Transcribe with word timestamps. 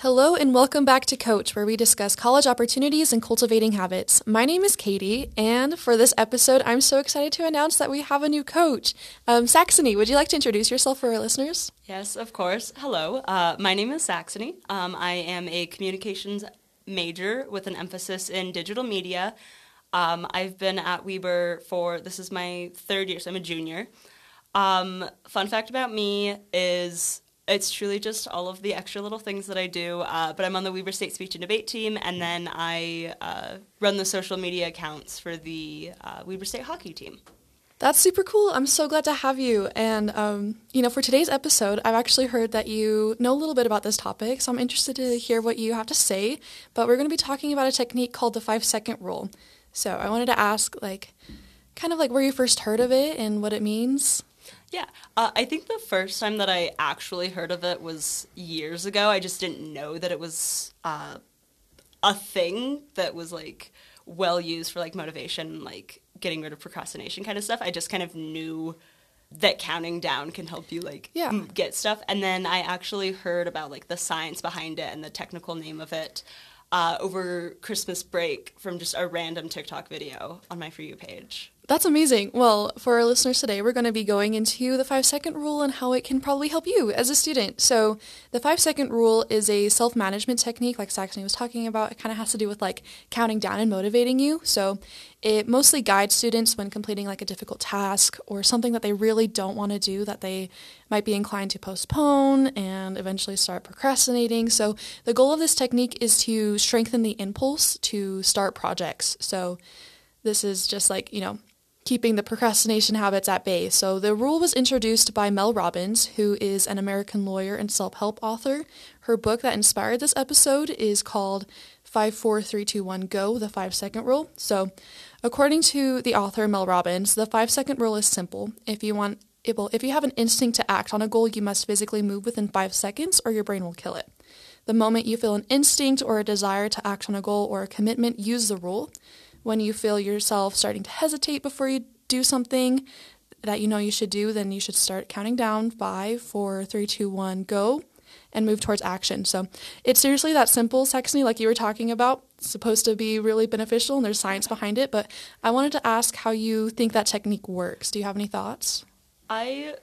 Hello 0.00 0.34
and 0.34 0.54
welcome 0.54 0.86
back 0.86 1.04
to 1.04 1.14
Coach, 1.14 1.54
where 1.54 1.66
we 1.66 1.76
discuss 1.76 2.16
college 2.16 2.46
opportunities 2.46 3.12
and 3.12 3.20
cultivating 3.20 3.72
habits. 3.72 4.26
My 4.26 4.46
name 4.46 4.64
is 4.64 4.74
Katie, 4.74 5.30
and 5.36 5.78
for 5.78 5.94
this 5.94 6.14
episode, 6.16 6.62
I'm 6.64 6.80
so 6.80 7.00
excited 7.00 7.34
to 7.34 7.46
announce 7.46 7.76
that 7.76 7.90
we 7.90 8.00
have 8.00 8.22
a 8.22 8.28
new 8.30 8.42
coach. 8.42 8.94
Um, 9.28 9.46
Saxony, 9.46 9.94
would 9.96 10.08
you 10.08 10.14
like 10.14 10.28
to 10.28 10.36
introduce 10.36 10.70
yourself 10.70 11.00
for 11.00 11.12
our 11.12 11.18
listeners? 11.18 11.70
Yes, 11.84 12.16
of 12.16 12.32
course. 12.32 12.72
Hello, 12.78 13.16
uh, 13.28 13.56
my 13.58 13.74
name 13.74 13.92
is 13.92 14.02
Saxony. 14.02 14.54
Um, 14.70 14.96
I 14.96 15.12
am 15.12 15.46
a 15.50 15.66
communications 15.66 16.46
major 16.86 17.44
with 17.50 17.66
an 17.66 17.76
emphasis 17.76 18.30
in 18.30 18.52
digital 18.52 18.84
media. 18.84 19.34
Um, 19.92 20.26
I've 20.30 20.56
been 20.56 20.78
at 20.78 21.04
Weber 21.04 21.60
for 21.68 22.00
this 22.00 22.18
is 22.18 22.32
my 22.32 22.70
third 22.74 23.10
year, 23.10 23.20
so 23.20 23.28
I'm 23.28 23.36
a 23.36 23.40
junior. 23.40 23.86
Um, 24.54 25.04
fun 25.28 25.46
fact 25.46 25.68
about 25.68 25.92
me 25.92 26.36
is 26.54 27.20
it's 27.50 27.70
truly 27.70 27.98
just 27.98 28.28
all 28.28 28.48
of 28.48 28.62
the 28.62 28.74
extra 28.74 29.02
little 29.02 29.18
things 29.18 29.46
that 29.48 29.58
I 29.58 29.66
do. 29.66 30.00
Uh, 30.00 30.32
but 30.32 30.46
I'm 30.46 30.56
on 30.56 30.64
the 30.64 30.72
Weber 30.72 30.92
State 30.92 31.12
Speech 31.12 31.34
and 31.34 31.42
Debate 31.42 31.66
team, 31.66 31.98
and 32.00 32.20
then 32.20 32.48
I 32.52 33.14
uh, 33.20 33.56
run 33.80 33.96
the 33.96 34.04
social 34.04 34.36
media 34.36 34.68
accounts 34.68 35.18
for 35.18 35.36
the 35.36 35.92
uh, 36.02 36.22
Weber 36.24 36.44
State 36.44 36.62
hockey 36.62 36.92
team. 36.92 37.18
That's 37.80 37.98
super 37.98 38.22
cool. 38.22 38.50
I'm 38.50 38.66
so 38.66 38.88
glad 38.88 39.04
to 39.04 39.14
have 39.14 39.38
you. 39.38 39.68
And, 39.74 40.10
um, 40.10 40.56
you 40.72 40.82
know, 40.82 40.90
for 40.90 41.00
today's 41.00 41.30
episode, 41.30 41.80
I've 41.82 41.94
actually 41.94 42.26
heard 42.26 42.52
that 42.52 42.68
you 42.68 43.16
know 43.18 43.32
a 43.32 43.40
little 43.40 43.54
bit 43.54 43.64
about 43.64 43.82
this 43.82 43.96
topic, 43.96 44.42
so 44.42 44.52
I'm 44.52 44.58
interested 44.58 44.96
to 44.96 45.18
hear 45.18 45.40
what 45.40 45.58
you 45.58 45.72
have 45.72 45.86
to 45.86 45.94
say. 45.94 46.40
But 46.74 46.86
we're 46.86 46.96
going 46.96 47.08
to 47.08 47.12
be 47.12 47.16
talking 47.16 47.54
about 47.54 47.66
a 47.66 47.72
technique 47.72 48.12
called 48.12 48.34
the 48.34 48.40
five 48.40 48.64
second 48.64 48.98
rule. 49.00 49.30
So 49.72 49.96
I 49.96 50.10
wanted 50.10 50.26
to 50.26 50.38
ask, 50.38 50.76
like, 50.82 51.14
kind 51.74 51.92
of 51.92 51.98
like 51.98 52.10
where 52.10 52.22
you 52.22 52.32
first 52.32 52.60
heard 52.60 52.80
of 52.80 52.92
it 52.92 53.18
and 53.18 53.40
what 53.40 53.54
it 53.54 53.62
means. 53.62 54.22
Yeah, 54.70 54.86
uh, 55.16 55.30
I 55.34 55.44
think 55.44 55.66
the 55.66 55.80
first 55.88 56.20
time 56.20 56.38
that 56.38 56.48
I 56.48 56.72
actually 56.78 57.30
heard 57.30 57.50
of 57.50 57.64
it 57.64 57.80
was 57.80 58.26
years 58.34 58.86
ago. 58.86 59.08
I 59.08 59.20
just 59.20 59.40
didn't 59.40 59.72
know 59.72 59.98
that 59.98 60.12
it 60.12 60.20
was 60.20 60.72
uh, 60.84 61.18
a 62.02 62.14
thing 62.14 62.82
that 62.94 63.14
was 63.14 63.32
like 63.32 63.72
well 64.06 64.40
used 64.40 64.72
for 64.72 64.80
like 64.80 64.94
motivation, 64.94 65.64
like 65.64 66.00
getting 66.18 66.42
rid 66.42 66.52
of 66.52 66.60
procrastination 66.60 67.24
kind 67.24 67.38
of 67.38 67.44
stuff. 67.44 67.60
I 67.62 67.70
just 67.70 67.90
kind 67.90 68.02
of 68.02 68.14
knew 68.14 68.76
that 69.32 69.58
counting 69.58 70.00
down 70.00 70.30
can 70.32 70.46
help 70.46 70.72
you 70.72 70.80
like 70.80 71.10
yeah. 71.14 71.32
get 71.54 71.74
stuff. 71.74 72.02
And 72.08 72.22
then 72.22 72.46
I 72.46 72.60
actually 72.60 73.12
heard 73.12 73.46
about 73.46 73.70
like 73.70 73.88
the 73.88 73.96
science 73.96 74.40
behind 74.40 74.78
it 74.78 74.92
and 74.92 75.04
the 75.04 75.10
technical 75.10 75.54
name 75.54 75.80
of 75.80 75.92
it 75.92 76.22
uh, 76.72 76.96
over 77.00 77.56
Christmas 77.60 78.02
break 78.02 78.54
from 78.58 78.78
just 78.78 78.94
a 78.96 79.06
random 79.06 79.48
TikTok 79.48 79.88
video 79.88 80.40
on 80.50 80.58
my 80.58 80.70
For 80.70 80.82
You 80.82 80.96
page. 80.96 81.52
That's 81.70 81.84
amazing. 81.84 82.32
Well, 82.34 82.72
for 82.78 82.94
our 82.94 83.04
listeners 83.04 83.38
today, 83.38 83.62
we're 83.62 83.70
going 83.70 83.84
to 83.84 83.92
be 83.92 84.02
going 84.02 84.34
into 84.34 84.76
the 84.76 84.84
five 84.84 85.06
second 85.06 85.36
rule 85.36 85.62
and 85.62 85.74
how 85.74 85.92
it 85.92 86.02
can 86.02 86.20
probably 86.20 86.48
help 86.48 86.66
you 86.66 86.90
as 86.90 87.10
a 87.10 87.14
student. 87.14 87.60
So, 87.60 87.96
the 88.32 88.40
five 88.40 88.58
second 88.58 88.90
rule 88.90 89.24
is 89.30 89.48
a 89.48 89.68
self 89.68 89.94
management 89.94 90.40
technique, 90.40 90.80
like 90.80 90.90
Saxony 90.90 91.22
was 91.22 91.32
talking 91.32 91.68
about. 91.68 91.92
It 91.92 91.98
kind 91.98 92.10
of 92.10 92.18
has 92.18 92.32
to 92.32 92.38
do 92.38 92.48
with 92.48 92.60
like 92.60 92.82
counting 93.10 93.38
down 93.38 93.60
and 93.60 93.70
motivating 93.70 94.18
you. 94.18 94.40
So, 94.42 94.80
it 95.22 95.46
mostly 95.46 95.80
guides 95.80 96.12
students 96.12 96.58
when 96.58 96.70
completing 96.70 97.06
like 97.06 97.22
a 97.22 97.24
difficult 97.24 97.60
task 97.60 98.18
or 98.26 98.42
something 98.42 98.72
that 98.72 98.82
they 98.82 98.92
really 98.92 99.28
don't 99.28 99.54
want 99.54 99.70
to 99.70 99.78
do 99.78 100.04
that 100.06 100.22
they 100.22 100.50
might 100.90 101.04
be 101.04 101.14
inclined 101.14 101.52
to 101.52 101.60
postpone 101.60 102.48
and 102.48 102.98
eventually 102.98 103.36
start 103.36 103.62
procrastinating. 103.62 104.50
So, 104.50 104.74
the 105.04 105.14
goal 105.14 105.32
of 105.32 105.38
this 105.38 105.54
technique 105.54 105.98
is 106.00 106.18
to 106.24 106.58
strengthen 106.58 107.04
the 107.04 107.14
impulse 107.20 107.78
to 107.78 108.24
start 108.24 108.56
projects. 108.56 109.16
So, 109.20 109.56
this 110.24 110.42
is 110.42 110.66
just 110.66 110.90
like, 110.90 111.12
you 111.12 111.20
know, 111.20 111.38
keeping 111.84 112.16
the 112.16 112.22
procrastination 112.22 112.94
habits 112.94 113.28
at 113.28 113.44
bay. 113.44 113.68
So 113.70 113.98
the 113.98 114.14
rule 114.14 114.38
was 114.38 114.52
introduced 114.52 115.14
by 115.14 115.30
Mel 115.30 115.52
Robbins, 115.52 116.06
who 116.16 116.36
is 116.40 116.66
an 116.66 116.78
American 116.78 117.24
lawyer 117.24 117.56
and 117.56 117.70
self-help 117.70 118.18
author. 118.22 118.64
Her 119.00 119.16
book 119.16 119.40
that 119.42 119.54
inspired 119.54 120.00
this 120.00 120.14
episode 120.16 120.70
is 120.70 121.02
called 121.02 121.46
54321 121.84 123.06
Go, 123.06 123.38
the 123.38 123.48
5 123.48 123.74
second 123.74 124.04
rule. 124.04 124.30
So, 124.36 124.70
according 125.22 125.62
to 125.62 126.02
the 126.02 126.14
author 126.14 126.46
Mel 126.46 126.66
Robbins, 126.66 127.14
the 127.14 127.26
5 127.26 127.50
second 127.50 127.80
rule 127.80 127.96
is 127.96 128.06
simple. 128.06 128.52
If 128.66 128.84
you 128.84 128.94
want 128.94 129.20
if 129.42 129.82
you 129.82 129.90
have 129.92 130.04
an 130.04 130.12
instinct 130.16 130.56
to 130.56 130.70
act 130.70 130.92
on 130.92 131.00
a 131.00 131.08
goal, 131.08 131.26
you 131.26 131.40
must 131.40 131.66
physically 131.66 132.02
move 132.02 132.26
within 132.26 132.46
5 132.46 132.74
seconds 132.74 133.22
or 133.24 133.32
your 133.32 133.42
brain 133.42 133.64
will 133.64 133.72
kill 133.72 133.94
it. 133.94 134.06
The 134.66 134.74
moment 134.74 135.06
you 135.06 135.16
feel 135.16 135.34
an 135.34 135.46
instinct 135.48 136.02
or 136.04 136.18
a 136.18 136.24
desire 136.24 136.68
to 136.68 136.86
act 136.86 137.08
on 137.08 137.14
a 137.14 137.22
goal 137.22 137.46
or 137.50 137.62
a 137.62 137.66
commitment, 137.66 138.18
use 138.18 138.48
the 138.48 138.58
rule 138.58 138.92
when 139.42 139.60
you 139.60 139.72
feel 139.72 139.98
yourself 139.98 140.54
starting 140.54 140.82
to 140.82 140.90
hesitate 140.90 141.42
before 141.42 141.68
you 141.68 141.84
do 142.08 142.22
something 142.22 142.86
that 143.42 143.60
you 143.60 143.68
know 143.68 143.78
you 143.78 143.90
should 143.90 144.10
do, 144.10 144.32
then 144.32 144.52
you 144.52 144.60
should 144.60 144.74
start 144.74 145.08
counting 145.08 145.36
down 145.36 145.70
five, 145.70 146.20
four, 146.20 146.64
three, 146.64 146.86
two, 146.86 147.08
one, 147.08 147.42
go, 147.44 147.82
and 148.32 148.44
move 148.44 148.60
towards 148.60 148.82
action. 148.82 149.24
So 149.24 149.48
it's 149.84 150.00
seriously 150.00 150.32
that 150.32 150.48
simple, 150.48 150.84
Saxony, 150.86 151.24
like 151.24 151.40
you 151.40 151.48
were 151.48 151.54
talking 151.54 151.90
about. 151.90 152.24
It's 152.38 152.50
supposed 152.50 152.84
to 152.84 152.96
be 152.96 153.18
really 153.18 153.46
beneficial 153.46 153.96
and 153.96 154.04
there's 154.04 154.20
science 154.20 154.46
behind 154.46 154.78
it. 154.78 154.90
But 154.90 155.10
I 155.42 155.50
wanted 155.50 155.72
to 155.72 155.86
ask 155.86 156.16
how 156.16 156.30
you 156.30 156.70
think 156.70 156.92
that 156.92 157.06
technique 157.06 157.48
works. 157.48 157.90
Do 157.90 157.98
you 157.98 158.04
have 158.04 158.16
any 158.16 158.26
thoughts? 158.26 158.84
I 159.28 159.76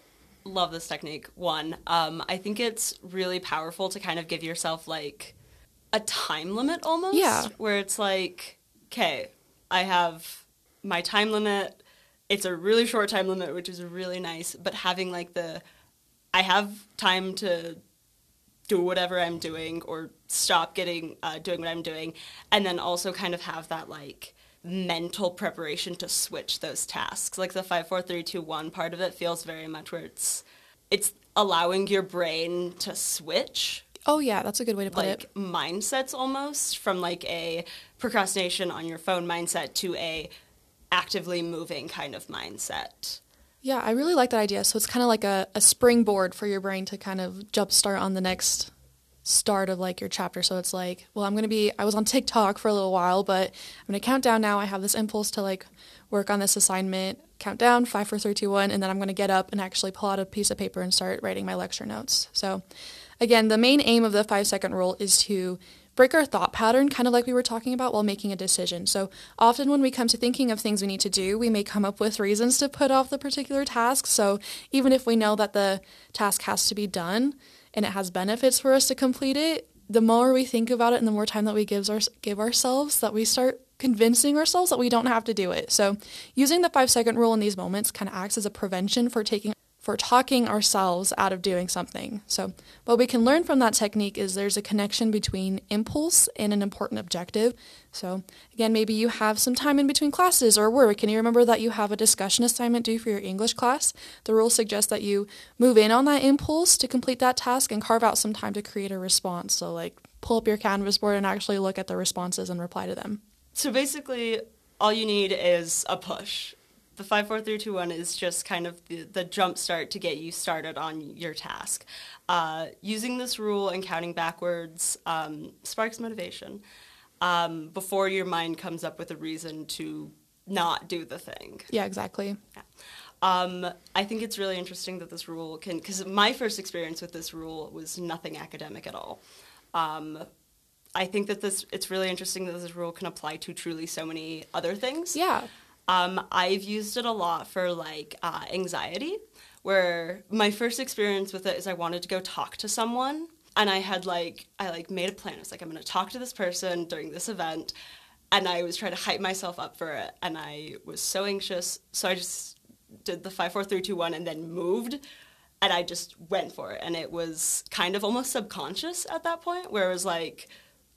love 0.44 0.72
this 0.72 0.88
technique. 0.88 1.28
One, 1.36 1.78
um, 1.88 2.24
I 2.30 2.38
think 2.38 2.60
it's 2.60 2.94
really 3.02 3.40
powerful 3.40 3.90
to 3.90 4.00
kind 4.00 4.20
of 4.20 4.28
give 4.28 4.44
yourself 4.44 4.88
like 4.88 5.36
a 5.94 6.00
time 6.02 6.56
limit 6.56 6.82
almost. 6.84 7.18
Yeah. 7.18 7.48
Where 7.58 7.78
it's 7.78 8.00
like, 8.00 8.60
okay, 8.86 9.30
I 9.70 9.84
have 9.84 10.46
my 10.84 11.02
time 11.02 11.32
limit. 11.32 11.84
It's 12.30 12.46
a 12.46 12.56
really 12.56 12.86
short 12.86 13.10
time 13.10 13.28
limit, 13.28 13.54
which 13.54 13.70
is 13.70 13.84
really 13.84 14.20
nice. 14.20 14.56
But 14.56 14.74
having 14.74 15.12
like 15.12 15.34
the, 15.34 15.62
I 16.34 16.42
have 16.42 16.72
time 16.98 17.34
to 17.36 17.78
do 18.68 18.82
whatever 18.82 19.20
I'm 19.20 19.40
doing 19.40 19.82
or 19.84 20.10
stop 20.28 20.76
getting 20.76 21.18
uh, 21.24 21.40
doing 21.40 21.62
what 21.62 21.70
I'm 21.70 21.82
doing, 21.82 22.14
and 22.52 22.66
then 22.66 22.80
also 22.80 23.14
kind 23.14 23.34
of 23.34 23.42
have 23.42 23.68
that 23.70 23.90
like 23.90 24.34
mental 24.64 25.32
preparation 25.32 25.96
to 25.96 26.10
switch 26.10 26.60
those 26.60 26.86
tasks. 26.86 27.38
Like 27.38 27.54
the 27.54 27.64
five, 27.64 27.88
four, 27.88 28.02
three, 28.02 28.24
two, 28.24 28.42
one 28.42 28.70
part 28.72 28.94
of 28.94 29.00
it 29.00 29.14
feels 29.14 29.44
very 29.44 29.68
much 29.68 29.92
where 29.92 30.02
it's 30.02 30.44
it's 30.92 31.14
allowing 31.36 31.88
your 31.88 32.02
brain 32.02 32.74
to 32.80 32.96
switch 32.96 33.86
Oh 34.08 34.20
yeah, 34.20 34.42
that's 34.42 34.62
a 34.62 34.66
good 34.66 34.78
way 34.78 34.86
to 34.86 34.90
put 34.92 35.06
like 35.06 35.24
it. 35.26 35.34
mindsets 35.36 36.14
almost 36.14 36.78
from 36.78 37.02
like 37.02 37.26
a 37.26 37.66
procrastination 38.00 38.72
on 38.72 38.86
your 38.86 38.98
phone 38.98 39.28
mindset 39.28 39.74
to 39.76 39.94
a 39.96 40.30
actively 40.92 41.42
moving 41.42 41.90
kind 41.90 42.16
of 42.16 42.26
mindset. 42.28 43.20
Yeah, 43.62 43.80
I 43.80 43.92
really 43.92 44.16
like 44.16 44.30
that 44.30 44.40
idea. 44.40 44.64
So 44.64 44.78
it's 44.78 44.88
kind 44.88 45.04
of 45.04 45.08
like 45.08 45.26
a, 45.26 45.48
a 45.54 45.60
springboard 45.60 46.34
for 46.34 46.48
your 46.48 46.62
brain 46.62 46.86
to 46.86 46.98
kind 46.98 47.20
of 47.20 47.34
jumpstart 47.52 48.00
on 48.00 48.14
the 48.14 48.22
next 48.22 48.72
start 49.28 49.70
of 49.70 49.80
like 49.80 50.00
your 50.00 50.10
chapter. 50.10 50.42
So 50.42 50.58
it's 50.58 50.74
like, 50.74 51.08
well, 51.14 51.26
I'm 51.26 51.34
going 51.34 51.44
to 51.44 51.50
be, 51.50 51.72
I 51.78 51.86
was 51.86 51.96
on 51.96 52.06
TikTok 52.06 52.58
for 52.58 52.68
a 52.68 52.74
little 52.74 52.92
while, 52.92 53.24
but 53.24 53.48
I'm 53.50 53.88
going 53.88 54.00
to 54.00 54.06
count 54.06 54.24
down 54.24 54.42
now. 54.42 54.60
I 54.60 54.66
have 54.66 54.82
this 54.82 54.96
impulse 54.96 55.32
to 55.32 55.42
like 55.42 55.66
work 56.10 56.30
on 56.30 56.40
this 56.40 56.56
assignment, 56.56 57.20
count 57.40 57.60
down, 57.60 57.86
five, 57.86 58.08
four, 58.08 58.20
three, 58.20 58.34
two, 58.34 58.50
one, 58.50 58.72
and 58.72 58.82
then 58.82 58.90
I'm 58.90 58.98
going 58.98 59.10
to 59.10 59.14
get 59.14 59.30
up 59.30 59.52
and 59.52 59.60
actually 59.60 59.92
pull 59.92 60.10
out 60.10 60.20
a 60.20 60.26
piece 60.26 60.50
of 60.50 60.58
paper 60.58 60.82
and 60.82 60.94
start 60.94 61.20
writing 61.22 61.46
my 61.46 61.56
lecture 61.56 61.86
notes. 61.86 62.30
So 62.32 62.64
Again, 63.20 63.48
the 63.48 63.58
main 63.58 63.82
aim 63.82 64.04
of 64.04 64.12
the 64.12 64.24
five 64.24 64.48
second 64.48 64.76
rule 64.76 64.96
is 65.00 65.18
to 65.24 65.58
break 65.96 66.14
our 66.14 66.26
thought 66.26 66.54
pattern, 66.54 66.90
kind 66.90 67.08
of 67.08 67.14
like 67.14 67.26
we 67.26 67.34
were 67.34 67.42
talking 67.42 67.74
about 67.74 67.92
while 67.92 68.04
making 68.04 68.32
a 68.32 68.36
decision. 68.36 68.86
So 68.86 69.10
often 69.40 69.70
when 69.70 69.82
we 69.82 69.90
come 69.90 70.08
to 70.10 70.18
thinking 70.18 70.52
of 70.52 70.60
things 70.60 70.82
we 70.82 70.88
need 70.88 71.00
to 71.00 71.10
do, 71.10 71.40
we 71.40 71.50
may 71.50 71.64
come 71.64 71.84
up 71.84 72.00
with 72.00 72.20
reasons 72.20 72.60
to 72.60 72.70
put 72.70 72.92
off 72.92 73.10
the 73.10 73.18
particular 73.18 73.66
task. 73.66 74.06
So 74.06 74.40
even 74.72 74.94
if 74.94 75.08
we 75.08 75.16
know 75.16 75.36
that 75.36 75.54
the 75.54 75.82
task 76.14 76.44
has 76.44 76.68
to 76.68 76.76
be 76.76 76.86
done 76.86 77.34
and 77.78 77.86
it 77.86 77.90
has 77.90 78.10
benefits 78.10 78.60
for 78.60 78.74
us 78.74 78.88
to 78.88 78.96
complete 78.96 79.38
it, 79.38 79.70
the 79.88 80.02
more 80.02 80.34
we 80.34 80.44
think 80.44 80.72
about 80.72 80.94
it 80.94 80.98
and 80.98 81.08
the 81.08 81.12
more 81.12 81.28
time 81.28 81.46
that 81.46 81.54
we 81.54 81.64
gives 81.64 81.90
our, 81.90 82.00
give 82.24 82.40
ourselves, 82.40 83.00
that 83.00 83.14
we 83.14 83.24
start 83.24 83.62
convincing 83.78 84.36
ourselves 84.36 84.72
that 84.72 84.80
we 84.80 84.90
don't 84.90 85.06
have 85.06 85.24
to 85.24 85.34
do 85.34 85.52
it. 85.52 85.72
So 85.72 85.96
using 86.34 86.64
the 86.64 86.70
five 86.70 86.90
second 86.90 87.18
rule 87.18 87.36
in 87.36 87.40
these 87.40 87.56
moments 87.56 87.92
kind 87.92 88.10
of 88.10 88.16
acts 88.16 88.36
as 88.36 88.48
a 88.48 88.50
prevention 88.50 89.10
for 89.10 89.24
taking 89.24 89.54
for 89.88 89.96
talking 89.96 90.50
ourselves 90.50 91.14
out 91.18 91.32
of 91.32 91.42
doing 91.42 91.70
something. 91.70 92.20
So, 92.28 92.52
what 92.84 92.98
we 92.98 93.08
can 93.08 93.24
learn 93.24 93.46
from 93.46 93.60
that 93.60 93.74
technique 93.74 94.18
is 94.18 94.36
there's 94.36 94.58
a 94.58 94.62
connection 94.62 95.12
between 95.12 95.62
impulse 95.70 96.28
and 96.36 96.52
an 96.52 96.62
important 96.62 97.00
objective. 97.00 97.54
So, 97.94 98.24
again, 98.54 98.74
maybe 98.74 98.94
you 98.94 99.08
have 99.08 99.40
some 99.40 99.56
time 99.56 99.80
in 99.80 99.88
between 99.88 100.12
classes 100.12 100.58
or 100.58 100.70
work, 100.70 101.04
and 101.04 101.10
you 101.10 101.16
remember 101.16 101.46
that 101.46 101.62
you 101.62 101.70
have 101.70 101.94
a 101.94 101.96
discussion 101.96 102.44
assignment 102.44 102.86
due 102.86 103.00
for 103.00 103.12
your 103.12 103.22
English 103.22 103.54
class. 103.54 103.94
The 104.26 104.34
rule 104.34 104.50
suggests 104.50 104.90
that 104.90 105.04
you 105.04 105.26
move 105.58 105.78
in 105.78 105.90
on 105.90 106.04
that 106.04 106.22
impulse 106.22 106.78
to 106.80 106.88
complete 106.90 107.20
that 107.20 107.38
task 107.38 107.72
and 107.72 107.82
carve 107.82 108.04
out 108.04 108.18
some 108.18 108.34
time 108.34 108.52
to 108.56 108.62
create 108.62 108.92
a 108.92 109.00
response. 109.00 109.54
So, 109.54 109.72
like, 109.72 109.96
pull 110.20 110.40
up 110.40 110.50
your 110.50 110.58
Canvas 110.58 110.98
board 110.98 111.16
and 111.16 111.26
actually 111.26 111.60
look 111.60 111.80
at 111.80 111.88
the 111.88 111.96
responses 111.96 112.50
and 112.50 112.60
reply 112.60 112.88
to 112.88 112.96
them. 112.96 113.22
So, 113.54 113.72
basically, 113.72 114.42
all 114.82 114.92
you 114.92 115.06
need 115.06 115.32
is 115.32 115.86
a 115.88 115.96
push 115.96 116.56
the 116.98 117.04
five, 117.04 117.28
four, 117.28 117.40
three, 117.40 117.58
two, 117.58 117.74
one 117.74 117.92
is 117.92 118.16
just 118.16 118.44
kind 118.44 118.68
of 118.68 118.84
the, 118.86 119.04
the 119.04 119.24
jump 119.24 119.58
start 119.58 119.92
to 119.92 120.00
get 120.00 120.18
you 120.18 120.32
started 120.32 120.78
on 120.78 121.02
your 121.16 121.34
task. 121.34 121.86
Uh, 122.28 122.68
using 122.82 123.18
this 123.18 123.40
rule 123.40 123.70
and 123.70 123.84
counting 123.84 124.14
backwards 124.14 124.98
um, 125.06 125.54
sparks 125.64 126.00
motivation 126.00 126.62
um, 127.22 127.70
before 127.70 128.08
your 128.08 128.26
mind 128.26 128.58
comes 128.58 128.84
up 128.84 129.00
with 129.00 129.12
a 129.12 129.16
reason 129.16 129.66
to 129.66 130.12
not 130.46 130.88
do 130.88 131.06
the 131.06 131.20
thing. 131.20 131.62
Yeah, 131.70 131.86
exactly. 131.86 132.36
Yeah. 132.56 132.62
Um, 133.22 133.68
I 133.96 134.04
think 134.04 134.22
it's 134.22 134.38
really 134.38 134.58
interesting 134.58 135.00
that 135.00 135.10
this 135.10 135.28
rule 135.28 135.58
can, 135.58 135.78
because 135.78 136.06
my 136.06 136.34
first 136.34 136.60
experience 136.60 137.02
with 137.02 137.12
this 137.12 137.34
rule 137.34 137.70
was 137.74 137.98
nothing 137.98 138.38
academic 138.38 138.88
at 138.88 138.96
all. 138.96 139.22
Um, 139.74 140.24
I 140.96 141.06
think 141.06 141.28
that 141.28 141.42
this 141.42 141.66
it's 141.72 141.92
really 141.92 142.10
interesting 142.10 142.46
that 142.46 142.54
this 142.54 142.76
rule 142.76 142.92
can 142.92 143.08
apply 143.08 143.38
to 143.38 143.54
truly 143.54 143.86
so 143.86 144.06
many 144.06 144.46
other 144.54 144.74
things. 144.74 145.16
Yeah. 145.16 145.48
Um, 145.88 146.26
I've 146.32 146.64
used 146.64 146.98
it 146.98 147.06
a 147.06 147.12
lot 147.12 147.48
for 147.48 147.72
like 147.72 148.16
uh, 148.22 148.46
anxiety, 148.52 149.18
where 149.62 150.24
my 150.30 150.52
first 150.52 150.80
experience 150.80 151.34
with 151.34 151.46
it 151.46 151.58
is 151.58 151.68
I 151.68 151.74
wanted 151.74 152.02
to 152.04 152.08
go 152.08 152.20
talk 152.20 152.58
to 152.58 152.68
someone, 152.68 153.28
and 153.56 153.70
I 153.70 153.78
had 153.78 154.06
like 154.06 154.48
I 154.60 154.70
like 154.70 154.92
made 154.92 155.10
a 155.10 155.14
plan. 155.14 155.36
I 155.36 155.40
was 155.40 155.52
like 155.52 155.62
I'm 155.62 155.70
going 155.70 155.82
to 155.82 155.88
talk 155.88 156.10
to 156.12 156.20
this 156.20 156.34
person 156.34 156.86
during 156.86 157.12
this 157.12 157.30
event, 157.30 157.74
and 158.32 158.48
I 158.48 158.64
was 158.64 158.76
trying 158.76 158.92
to 158.92 159.02
hype 159.02 159.22
myself 159.22 159.60
up 159.60 159.78
for 159.78 159.94
it, 159.94 160.12
and 160.22 160.38
I 160.38 160.76
was 160.86 161.02
so 161.02 161.26
anxious, 161.26 161.80
so 161.92 162.10
I 162.10 162.16
just 162.16 162.60
did 163.04 163.24
the 163.24 163.32
five, 163.32 163.54
four, 163.54 163.64
three, 163.64 163.82
two, 163.82 163.96
one, 163.96 164.14
and 164.14 164.28
then 164.28 164.52
moved. 164.52 165.00
And 165.60 165.74
I 165.74 165.82
just 165.82 166.14
went 166.30 166.52
for 166.52 166.74
it, 166.74 166.82
and 166.84 166.96
it 166.96 167.12
was 167.12 167.64
kind 167.72 167.96
of 167.96 168.04
almost 168.04 168.32
subconscious 168.32 169.08
at 169.10 169.24
that 169.24 169.42
point, 169.42 169.72
where 169.72 169.90
it 169.90 169.94
was 169.94 170.06
like, 170.06 170.48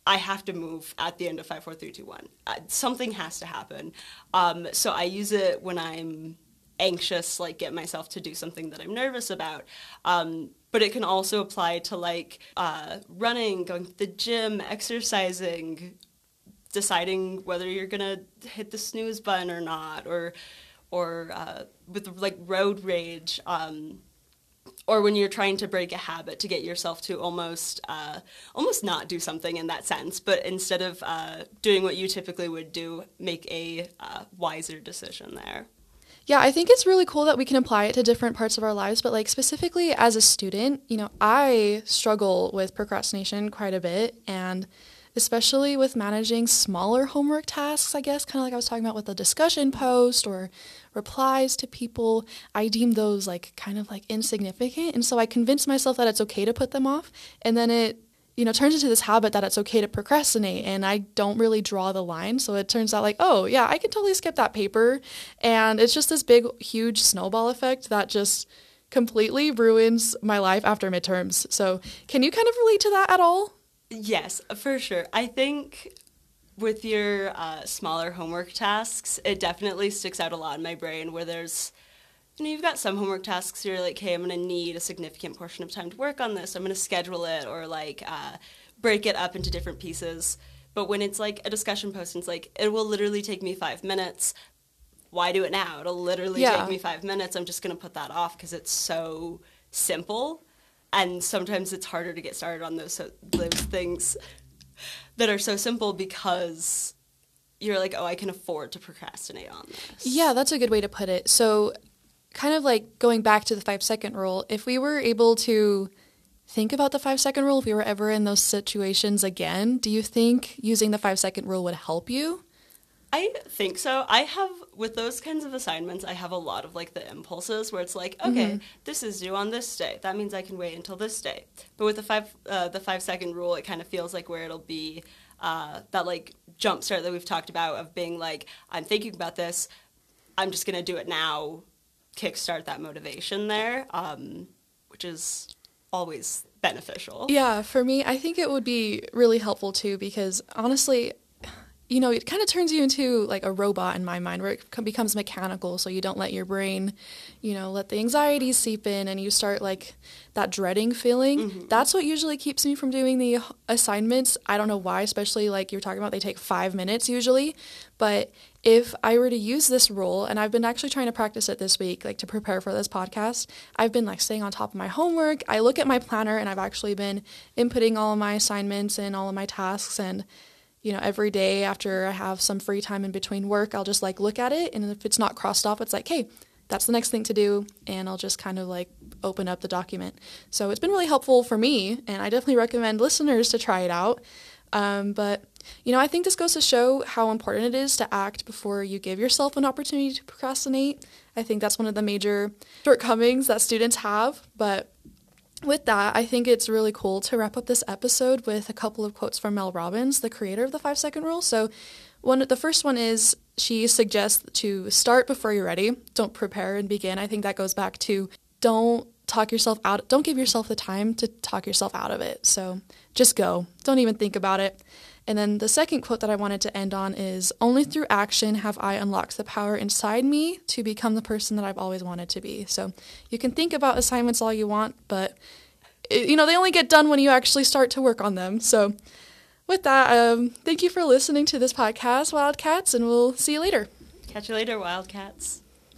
I 0.06 0.16
have 0.16 0.44
to 0.46 0.52
move 0.52 0.94
at 0.98 1.18
the 1.18 1.28
end 1.28 1.40
of 1.40 1.46
five, 1.46 1.62
four, 1.64 1.74
three, 1.74 1.92
two, 1.92 2.04
one. 2.04 2.28
Uh, 2.46 2.56
something 2.68 3.12
has 3.12 3.38
to 3.40 3.46
happen. 3.46 3.92
Um, 4.32 4.68
so 4.72 4.92
I 4.92 5.04
use 5.04 5.32
it 5.32 5.62
when 5.62 5.78
I'm 5.78 6.36
anxious, 6.78 7.38
like 7.38 7.58
get 7.58 7.72
myself 7.72 8.08
to 8.10 8.20
do 8.20 8.34
something 8.34 8.70
that 8.70 8.80
I'm 8.80 8.94
nervous 8.94 9.30
about. 9.30 9.64
Um, 10.04 10.50
but 10.72 10.82
it 10.82 10.92
can 10.92 11.04
also 11.04 11.40
apply 11.40 11.80
to 11.80 11.96
like 11.96 12.38
uh, 12.56 12.98
running, 13.08 13.64
going 13.64 13.84
to 13.84 13.98
the 13.98 14.06
gym, 14.06 14.60
exercising, 14.60 15.98
deciding 16.72 17.44
whether 17.44 17.68
you're 17.68 17.86
gonna 17.86 18.20
hit 18.44 18.70
the 18.70 18.78
snooze 18.78 19.20
button 19.20 19.50
or 19.50 19.60
not, 19.60 20.06
or 20.06 20.32
or 20.90 21.30
uh, 21.32 21.64
with 21.86 22.08
like 22.16 22.36
road 22.40 22.84
rage. 22.84 23.40
Um, 23.46 23.98
or 24.86 25.02
when 25.02 25.14
you're 25.14 25.28
trying 25.28 25.56
to 25.58 25.68
break 25.68 25.92
a 25.92 25.96
habit 25.96 26.40
to 26.40 26.48
get 26.48 26.62
yourself 26.62 27.00
to 27.02 27.20
almost 27.20 27.80
uh, 27.88 28.20
almost 28.54 28.82
not 28.82 29.08
do 29.08 29.20
something 29.20 29.56
in 29.56 29.66
that 29.68 29.86
sense, 29.86 30.20
but 30.20 30.44
instead 30.44 30.82
of 30.82 31.02
uh, 31.02 31.44
doing 31.62 31.82
what 31.82 31.96
you 31.96 32.08
typically 32.08 32.48
would 32.48 32.72
do, 32.72 33.04
make 33.18 33.50
a 33.50 33.88
uh, 34.00 34.24
wiser 34.36 34.80
decision 34.80 35.34
there. 35.34 35.66
Yeah, 36.26 36.38
I 36.38 36.52
think 36.52 36.68
it's 36.70 36.86
really 36.86 37.04
cool 37.04 37.24
that 37.24 37.38
we 37.38 37.44
can 37.44 37.56
apply 37.56 37.86
it 37.86 37.94
to 37.94 38.02
different 38.02 38.36
parts 38.36 38.56
of 38.56 38.62
our 38.62 38.74
lives, 38.74 39.02
but 39.02 39.12
like 39.12 39.28
specifically 39.28 39.92
as 39.92 40.16
a 40.16 40.20
student, 40.20 40.82
you 40.86 40.96
know, 40.96 41.10
I 41.20 41.82
struggle 41.84 42.50
with 42.52 42.74
procrastination 42.74 43.50
quite 43.50 43.74
a 43.74 43.80
bit 43.80 44.20
and 44.26 44.66
especially 45.16 45.76
with 45.76 45.96
managing 45.96 46.46
smaller 46.46 47.06
homework 47.06 47.44
tasks, 47.46 47.94
I 47.94 48.00
guess, 48.00 48.24
kind 48.24 48.40
of 48.40 48.46
like 48.46 48.52
I 48.52 48.56
was 48.56 48.66
talking 48.66 48.84
about 48.84 48.94
with 48.94 49.08
a 49.08 49.14
discussion 49.14 49.72
post 49.72 50.26
or 50.26 50.50
replies 50.94 51.56
to 51.56 51.66
people, 51.66 52.26
I 52.54 52.68
deem 52.68 52.92
those 52.92 53.26
like 53.26 53.52
kind 53.56 53.78
of 53.78 53.90
like 53.90 54.04
insignificant. 54.08 54.94
And 54.94 55.04
so 55.04 55.18
I 55.18 55.26
convince 55.26 55.66
myself 55.66 55.96
that 55.96 56.08
it's 56.08 56.20
okay 56.20 56.44
to 56.44 56.52
put 56.52 56.70
them 56.70 56.86
off. 56.86 57.10
And 57.42 57.56
then 57.56 57.70
it, 57.70 57.98
you 58.36 58.44
know, 58.44 58.52
turns 58.52 58.74
into 58.74 58.88
this 58.88 59.02
habit 59.02 59.32
that 59.32 59.44
it's 59.44 59.58
okay 59.58 59.80
to 59.80 59.88
procrastinate. 59.88 60.64
And 60.64 60.86
I 60.86 60.98
don't 60.98 61.38
really 61.38 61.60
draw 61.60 61.92
the 61.92 62.04
line. 62.04 62.38
So 62.38 62.54
it 62.54 62.68
turns 62.68 62.94
out 62.94 63.02
like, 63.02 63.16
oh, 63.18 63.44
yeah, 63.44 63.66
I 63.68 63.78
can 63.78 63.90
totally 63.90 64.14
skip 64.14 64.36
that 64.36 64.52
paper. 64.52 65.00
And 65.40 65.80
it's 65.80 65.94
just 65.94 66.08
this 66.08 66.22
big, 66.22 66.46
huge 66.60 67.02
snowball 67.02 67.48
effect 67.48 67.88
that 67.90 68.08
just 68.08 68.48
completely 68.90 69.50
ruins 69.50 70.16
my 70.22 70.38
life 70.38 70.64
after 70.64 70.90
midterms. 70.90 71.50
So 71.52 71.80
can 72.06 72.22
you 72.22 72.30
kind 72.30 72.48
of 72.48 72.54
relate 72.64 72.80
to 72.80 72.90
that 72.90 73.10
at 73.10 73.20
all? 73.20 73.59
Yes, 73.90 74.40
for 74.56 74.78
sure. 74.78 75.06
I 75.12 75.26
think 75.26 75.92
with 76.56 76.84
your 76.84 77.30
uh, 77.36 77.64
smaller 77.64 78.12
homework 78.12 78.52
tasks, 78.52 79.18
it 79.24 79.40
definitely 79.40 79.90
sticks 79.90 80.20
out 80.20 80.32
a 80.32 80.36
lot 80.36 80.56
in 80.56 80.62
my 80.62 80.74
brain 80.76 81.12
where 81.12 81.24
there's, 81.24 81.72
you 82.38 82.44
know, 82.44 82.50
you've 82.50 82.62
got 82.62 82.78
some 82.78 82.96
homework 82.96 83.24
tasks 83.24 83.64
you're 83.64 83.80
like, 83.80 83.98
hey, 83.98 84.14
I'm 84.14 84.24
going 84.24 84.38
to 84.38 84.46
need 84.46 84.76
a 84.76 84.80
significant 84.80 85.36
portion 85.36 85.64
of 85.64 85.72
time 85.72 85.90
to 85.90 85.96
work 85.96 86.20
on 86.20 86.34
this. 86.34 86.54
I'm 86.54 86.62
going 86.62 86.74
to 86.74 86.80
schedule 86.80 87.24
it 87.24 87.46
or 87.46 87.66
like 87.66 88.02
uh, 88.06 88.36
break 88.80 89.06
it 89.06 89.16
up 89.16 89.34
into 89.34 89.50
different 89.50 89.80
pieces. 89.80 90.38
But 90.72 90.88
when 90.88 91.02
it's 91.02 91.18
like 91.18 91.40
a 91.44 91.50
discussion 91.50 91.92
post, 91.92 92.14
and 92.14 92.22
it's 92.22 92.28
like, 92.28 92.56
it 92.58 92.72
will 92.72 92.84
literally 92.84 93.22
take 93.22 93.42
me 93.42 93.54
five 93.54 93.82
minutes. 93.82 94.34
Why 95.10 95.32
do 95.32 95.42
it 95.42 95.50
now? 95.50 95.80
It'll 95.80 96.00
literally 96.00 96.42
Yeah. 96.42 96.60
take 96.60 96.68
me 96.68 96.78
five 96.78 97.02
minutes. 97.02 97.34
I'm 97.34 97.44
just 97.44 97.62
going 97.62 97.74
to 97.74 97.80
put 97.80 97.94
that 97.94 98.12
off 98.12 98.36
because 98.36 98.52
it's 98.52 98.70
so 98.70 99.40
simple. 99.72 100.44
And 100.92 101.22
sometimes 101.22 101.72
it's 101.72 101.86
harder 101.86 102.12
to 102.12 102.20
get 102.20 102.34
started 102.34 102.64
on 102.64 102.76
those, 102.76 102.94
so, 102.94 103.10
those 103.22 103.48
things 103.48 104.16
that 105.16 105.28
are 105.28 105.38
so 105.38 105.56
simple 105.56 105.92
because 105.92 106.94
you're 107.60 107.78
like, 107.78 107.94
oh, 107.96 108.04
I 108.04 108.14
can 108.14 108.30
afford 108.30 108.72
to 108.72 108.78
procrastinate 108.78 109.50
on 109.50 109.66
this. 109.68 110.06
Yeah, 110.06 110.32
that's 110.32 110.52
a 110.52 110.58
good 110.58 110.70
way 110.70 110.80
to 110.80 110.88
put 110.88 111.08
it. 111.08 111.28
So, 111.28 111.72
kind 112.34 112.54
of 112.54 112.64
like 112.64 112.98
going 112.98 113.22
back 113.22 113.44
to 113.44 113.54
the 113.54 113.60
five 113.60 113.82
second 113.82 114.16
rule, 114.16 114.44
if 114.48 114.66
we 114.66 114.78
were 114.78 114.98
able 114.98 115.36
to 115.36 115.90
think 116.46 116.72
about 116.72 116.90
the 116.90 116.98
five 116.98 117.20
second 117.20 117.44
rule, 117.44 117.60
if 117.60 117.66
we 117.66 117.74
were 117.74 117.82
ever 117.82 118.10
in 118.10 118.24
those 118.24 118.42
situations 118.42 119.22
again, 119.22 119.78
do 119.78 119.90
you 119.90 120.02
think 120.02 120.56
using 120.58 120.90
the 120.90 120.98
five 120.98 121.18
second 121.18 121.46
rule 121.46 121.62
would 121.64 121.74
help 121.74 122.10
you? 122.10 122.44
I 123.12 123.32
think 123.48 123.78
so. 123.78 124.04
I 124.08 124.20
have 124.20 124.50
with 124.74 124.94
those 124.94 125.20
kinds 125.20 125.44
of 125.44 125.52
assignments, 125.52 126.04
I 126.04 126.12
have 126.12 126.30
a 126.30 126.36
lot 126.36 126.64
of 126.64 126.74
like 126.74 126.94
the 126.94 127.08
impulses 127.10 127.72
where 127.72 127.82
it's 127.82 127.96
like, 127.96 128.16
okay, 128.24 128.60
this 128.84 129.02
is 129.02 129.20
due 129.20 129.34
on 129.34 129.50
this 129.50 129.76
day. 129.76 129.98
That 130.02 130.16
means 130.16 130.32
I 130.32 130.42
can 130.42 130.56
wait 130.56 130.76
until 130.76 130.96
this 130.96 131.20
day. 131.20 131.46
But 131.76 131.86
with 131.86 131.96
the 131.96 132.02
five 132.04 132.32
uh, 132.48 132.68
the 132.68 132.78
five 132.80 133.02
second 133.02 133.34
rule, 133.34 133.56
it 133.56 133.62
kind 133.62 133.80
of 133.80 133.88
feels 133.88 134.14
like 134.14 134.28
where 134.28 134.44
it'll 134.44 134.58
be 134.58 135.02
uh, 135.40 135.80
that 135.90 136.06
like 136.06 136.34
jump 136.56 136.84
start 136.84 137.02
that 137.02 137.10
we've 137.10 137.24
talked 137.24 137.50
about 137.50 137.76
of 137.76 137.94
being 137.94 138.18
like, 138.18 138.46
I'm 138.70 138.84
thinking 138.84 139.14
about 139.14 139.34
this. 139.34 139.68
I'm 140.38 140.52
just 140.52 140.64
gonna 140.64 140.82
do 140.82 140.96
it 140.96 141.08
now. 141.08 141.64
Kickstart 142.16 142.66
that 142.66 142.80
motivation 142.80 143.48
there, 143.48 143.86
um, 143.90 144.46
which 144.88 145.04
is 145.04 145.48
always 145.92 146.44
beneficial. 146.62 147.26
Yeah, 147.28 147.62
for 147.62 147.84
me, 147.84 148.04
I 148.04 148.18
think 148.18 148.38
it 148.38 148.50
would 148.50 148.64
be 148.64 149.02
really 149.12 149.38
helpful 149.38 149.72
too 149.72 149.98
because 149.98 150.42
honestly, 150.54 151.12
you 151.90 151.98
know, 151.98 152.12
it 152.12 152.24
kind 152.24 152.40
of 152.40 152.46
turns 152.46 152.70
you 152.70 152.84
into 152.84 153.26
like 153.26 153.44
a 153.44 153.50
robot 153.50 153.96
in 153.96 154.04
my 154.04 154.20
mind 154.20 154.42
where 154.42 154.52
it 154.52 154.84
becomes 154.84 155.16
mechanical 155.16 155.76
so 155.76 155.90
you 155.90 156.00
don't 156.00 156.16
let 156.16 156.32
your 156.32 156.44
brain, 156.44 156.92
you 157.40 157.52
know, 157.52 157.72
let 157.72 157.88
the 157.88 157.98
anxieties 157.98 158.56
seep 158.56 158.86
in 158.86 159.08
and 159.08 159.20
you 159.20 159.28
start 159.28 159.60
like 159.60 159.96
that 160.34 160.50
dreading 160.50 160.92
feeling. 160.92 161.50
Mm-hmm. 161.50 161.66
That's 161.66 161.92
what 161.92 162.04
usually 162.04 162.36
keeps 162.36 162.64
me 162.64 162.76
from 162.76 162.90
doing 162.90 163.18
the 163.18 163.38
assignments. 163.68 164.38
I 164.46 164.56
don't 164.56 164.68
know 164.68 164.76
why, 164.76 165.02
especially 165.02 165.50
like 165.50 165.72
you're 165.72 165.80
talking 165.80 165.98
about 165.98 166.12
they 166.12 166.20
take 166.20 166.38
5 166.38 166.76
minutes 166.76 167.08
usually, 167.08 167.56
but 167.98 168.32
if 168.62 168.94
I 169.02 169.18
were 169.18 169.28
to 169.28 169.36
use 169.36 169.66
this 169.66 169.90
rule, 169.90 170.26
and 170.26 170.38
I've 170.38 170.52
been 170.52 170.64
actually 170.64 170.90
trying 170.90 171.06
to 171.06 171.12
practice 171.12 171.48
it 171.48 171.58
this 171.58 171.80
week, 171.80 172.04
like 172.04 172.18
to 172.18 172.26
prepare 172.26 172.60
for 172.60 172.72
this 172.72 172.86
podcast, 172.86 173.48
I've 173.74 173.90
been 173.90 174.04
like 174.04 174.20
staying 174.20 174.44
on 174.44 174.52
top 174.52 174.70
of 174.70 174.74
my 174.76 174.86
homework. 174.86 175.42
I 175.48 175.58
look 175.58 175.78
at 175.78 175.88
my 175.88 175.98
planner 175.98 176.36
and 176.36 176.48
I've 176.48 176.58
actually 176.58 176.94
been 176.94 177.22
inputting 177.58 177.96
all 177.96 178.12
of 178.12 178.18
my 178.20 178.34
assignments 178.34 178.96
and 178.96 179.16
all 179.16 179.28
of 179.28 179.34
my 179.34 179.46
tasks. 179.46 179.98
And, 179.98 180.24
you 180.82 180.92
know, 180.92 181.00
every 181.02 181.30
day 181.30 181.62
after 181.64 182.06
I 182.06 182.12
have 182.12 182.40
some 182.40 182.58
free 182.58 182.80
time 182.80 183.04
in 183.04 183.10
between 183.10 183.48
work, 183.48 183.74
I'll 183.74 183.84
just 183.84 184.02
like 184.02 184.18
look 184.18 184.38
at 184.38 184.52
it. 184.52 184.74
And 184.74 184.90
if 184.90 185.04
it's 185.04 185.18
not 185.18 185.34
crossed 185.34 185.66
off, 185.66 185.80
it's 185.80 185.92
like, 185.92 186.08
hey, 186.08 186.28
that's 186.68 186.86
the 186.86 186.92
next 186.92 187.10
thing 187.10 187.24
to 187.24 187.34
do. 187.34 187.66
And 187.86 188.08
I'll 188.08 188.16
just 188.16 188.38
kind 188.38 188.58
of 188.58 188.68
like 188.68 188.88
open 189.22 189.48
up 189.48 189.60
the 189.60 189.68
document. 189.68 190.14
So 190.50 190.70
it's 190.70 190.80
been 190.80 190.90
really 190.90 191.06
helpful 191.06 191.42
for 191.42 191.58
me. 191.58 192.02
And 192.06 192.22
I 192.22 192.30
definitely 192.30 192.56
recommend 192.56 193.00
listeners 193.00 193.50
to 193.50 193.58
try 193.58 193.80
it 193.80 193.90
out. 193.90 194.22
Um, 194.72 195.12
but 195.12 195.44
you 195.84 195.92
know, 195.92 195.98
I 195.98 196.06
think 196.06 196.24
this 196.24 196.36
goes 196.36 196.54
to 196.54 196.60
show 196.60 197.04
how 197.06 197.30
important 197.30 197.66
it 197.66 197.74
is 197.74 197.96
to 197.98 198.14
act 198.14 198.46
before 198.46 198.82
you 198.82 198.98
give 198.98 199.18
yourself 199.18 199.56
an 199.56 199.64
opportunity 199.64 200.14
to 200.14 200.24
procrastinate. 200.24 201.04
I 201.36 201.42
think 201.42 201.60
that's 201.60 201.78
one 201.78 201.86
of 201.86 201.94
the 201.94 202.02
major 202.02 202.52
shortcomings 202.84 203.48
that 203.48 203.60
students 203.60 203.96
have. 203.96 204.46
But 204.56 204.92
with 205.64 205.84
that, 205.86 206.16
I 206.16 206.24
think 206.24 206.48
it's 206.48 206.68
really 206.68 206.92
cool 206.92 207.20
to 207.22 207.36
wrap 207.36 207.56
up 207.56 207.66
this 207.66 207.84
episode 207.86 208.46
with 208.46 208.68
a 208.68 208.72
couple 208.72 209.04
of 209.04 209.14
quotes 209.14 209.38
from 209.38 209.54
Mel 209.54 209.72
Robbins, 209.72 210.20
the 210.20 210.30
creator 210.30 210.64
of 210.64 210.72
the 210.72 210.78
five 210.78 210.98
second 210.98 211.24
rule. 211.24 211.42
So, 211.42 211.70
one 212.22 212.40
the 212.40 212.56
first 212.56 212.84
one 212.84 212.98
is 212.98 213.36
she 213.56 213.86
suggests 213.86 214.44
to 214.60 214.90
start 214.90 215.26
before 215.26 215.52
you're 215.52 215.64
ready. 215.64 215.96
Don't 216.14 216.34
prepare 216.34 216.76
and 216.76 216.88
begin. 216.88 217.18
I 217.18 217.26
think 217.26 217.42
that 217.42 217.56
goes 217.56 217.74
back 217.74 217.98
to 217.98 218.28
don't 218.60 219.06
talk 219.26 219.52
yourself 219.52 219.78
out. 219.84 220.08
Don't 220.08 220.24
give 220.24 220.36
yourself 220.36 220.68
the 220.68 220.76
time 220.76 221.14
to 221.14 221.28
talk 221.28 221.66
yourself 221.66 221.94
out 221.94 222.10
of 222.10 222.20
it. 222.20 222.44
So 222.44 222.80
just 223.14 223.36
go. 223.36 223.66
Don't 223.84 223.98
even 223.98 224.16
think 224.16 224.36
about 224.36 224.60
it. 224.60 224.82
And 225.30 225.38
then 225.38 225.58
the 225.58 225.68
second 225.68 226.00
quote 226.00 226.18
that 226.20 226.28
I 226.28 226.34
wanted 226.34 226.60
to 226.62 226.76
end 226.76 226.92
on 226.92 227.14
is 227.14 227.52
Only 227.60 227.84
through 227.84 228.06
action 228.10 228.56
have 228.56 228.76
I 228.80 228.94
unlocked 228.94 229.36
the 229.36 229.44
power 229.44 229.76
inside 229.76 230.24
me 230.24 230.56
to 230.66 230.82
become 230.82 231.14
the 231.14 231.22
person 231.22 231.56
that 231.56 231.64
I've 231.64 231.78
always 231.78 232.02
wanted 232.02 232.28
to 232.30 232.40
be. 232.40 232.64
So 232.66 232.92
you 233.28 233.38
can 233.38 233.52
think 233.52 233.72
about 233.72 233.96
assignments 233.96 234.42
all 234.42 234.52
you 234.52 234.66
want, 234.66 234.96
but 235.06 235.38
you 236.10 236.34
know, 236.34 236.46
they 236.46 236.56
only 236.56 236.72
get 236.72 236.88
done 236.88 237.08
when 237.08 237.20
you 237.20 237.30
actually 237.30 237.62
start 237.62 237.90
to 237.90 238.02
work 238.02 238.20
on 238.20 238.34
them. 238.34 238.58
So 238.58 238.94
with 239.68 239.84
that, 239.84 240.10
um, 240.10 240.50
thank 240.50 240.82
you 240.82 240.90
for 240.90 241.04
listening 241.04 241.46
to 241.46 241.60
this 241.60 241.72
podcast, 241.72 242.32
Wildcats, 242.32 242.92
and 242.92 243.06
we'll 243.06 243.34
see 243.34 243.52
you 243.52 243.60
later. 243.60 243.86
Catch 244.26 244.48
you 244.48 244.56
later, 244.56 244.80
Wildcats. 244.80 245.62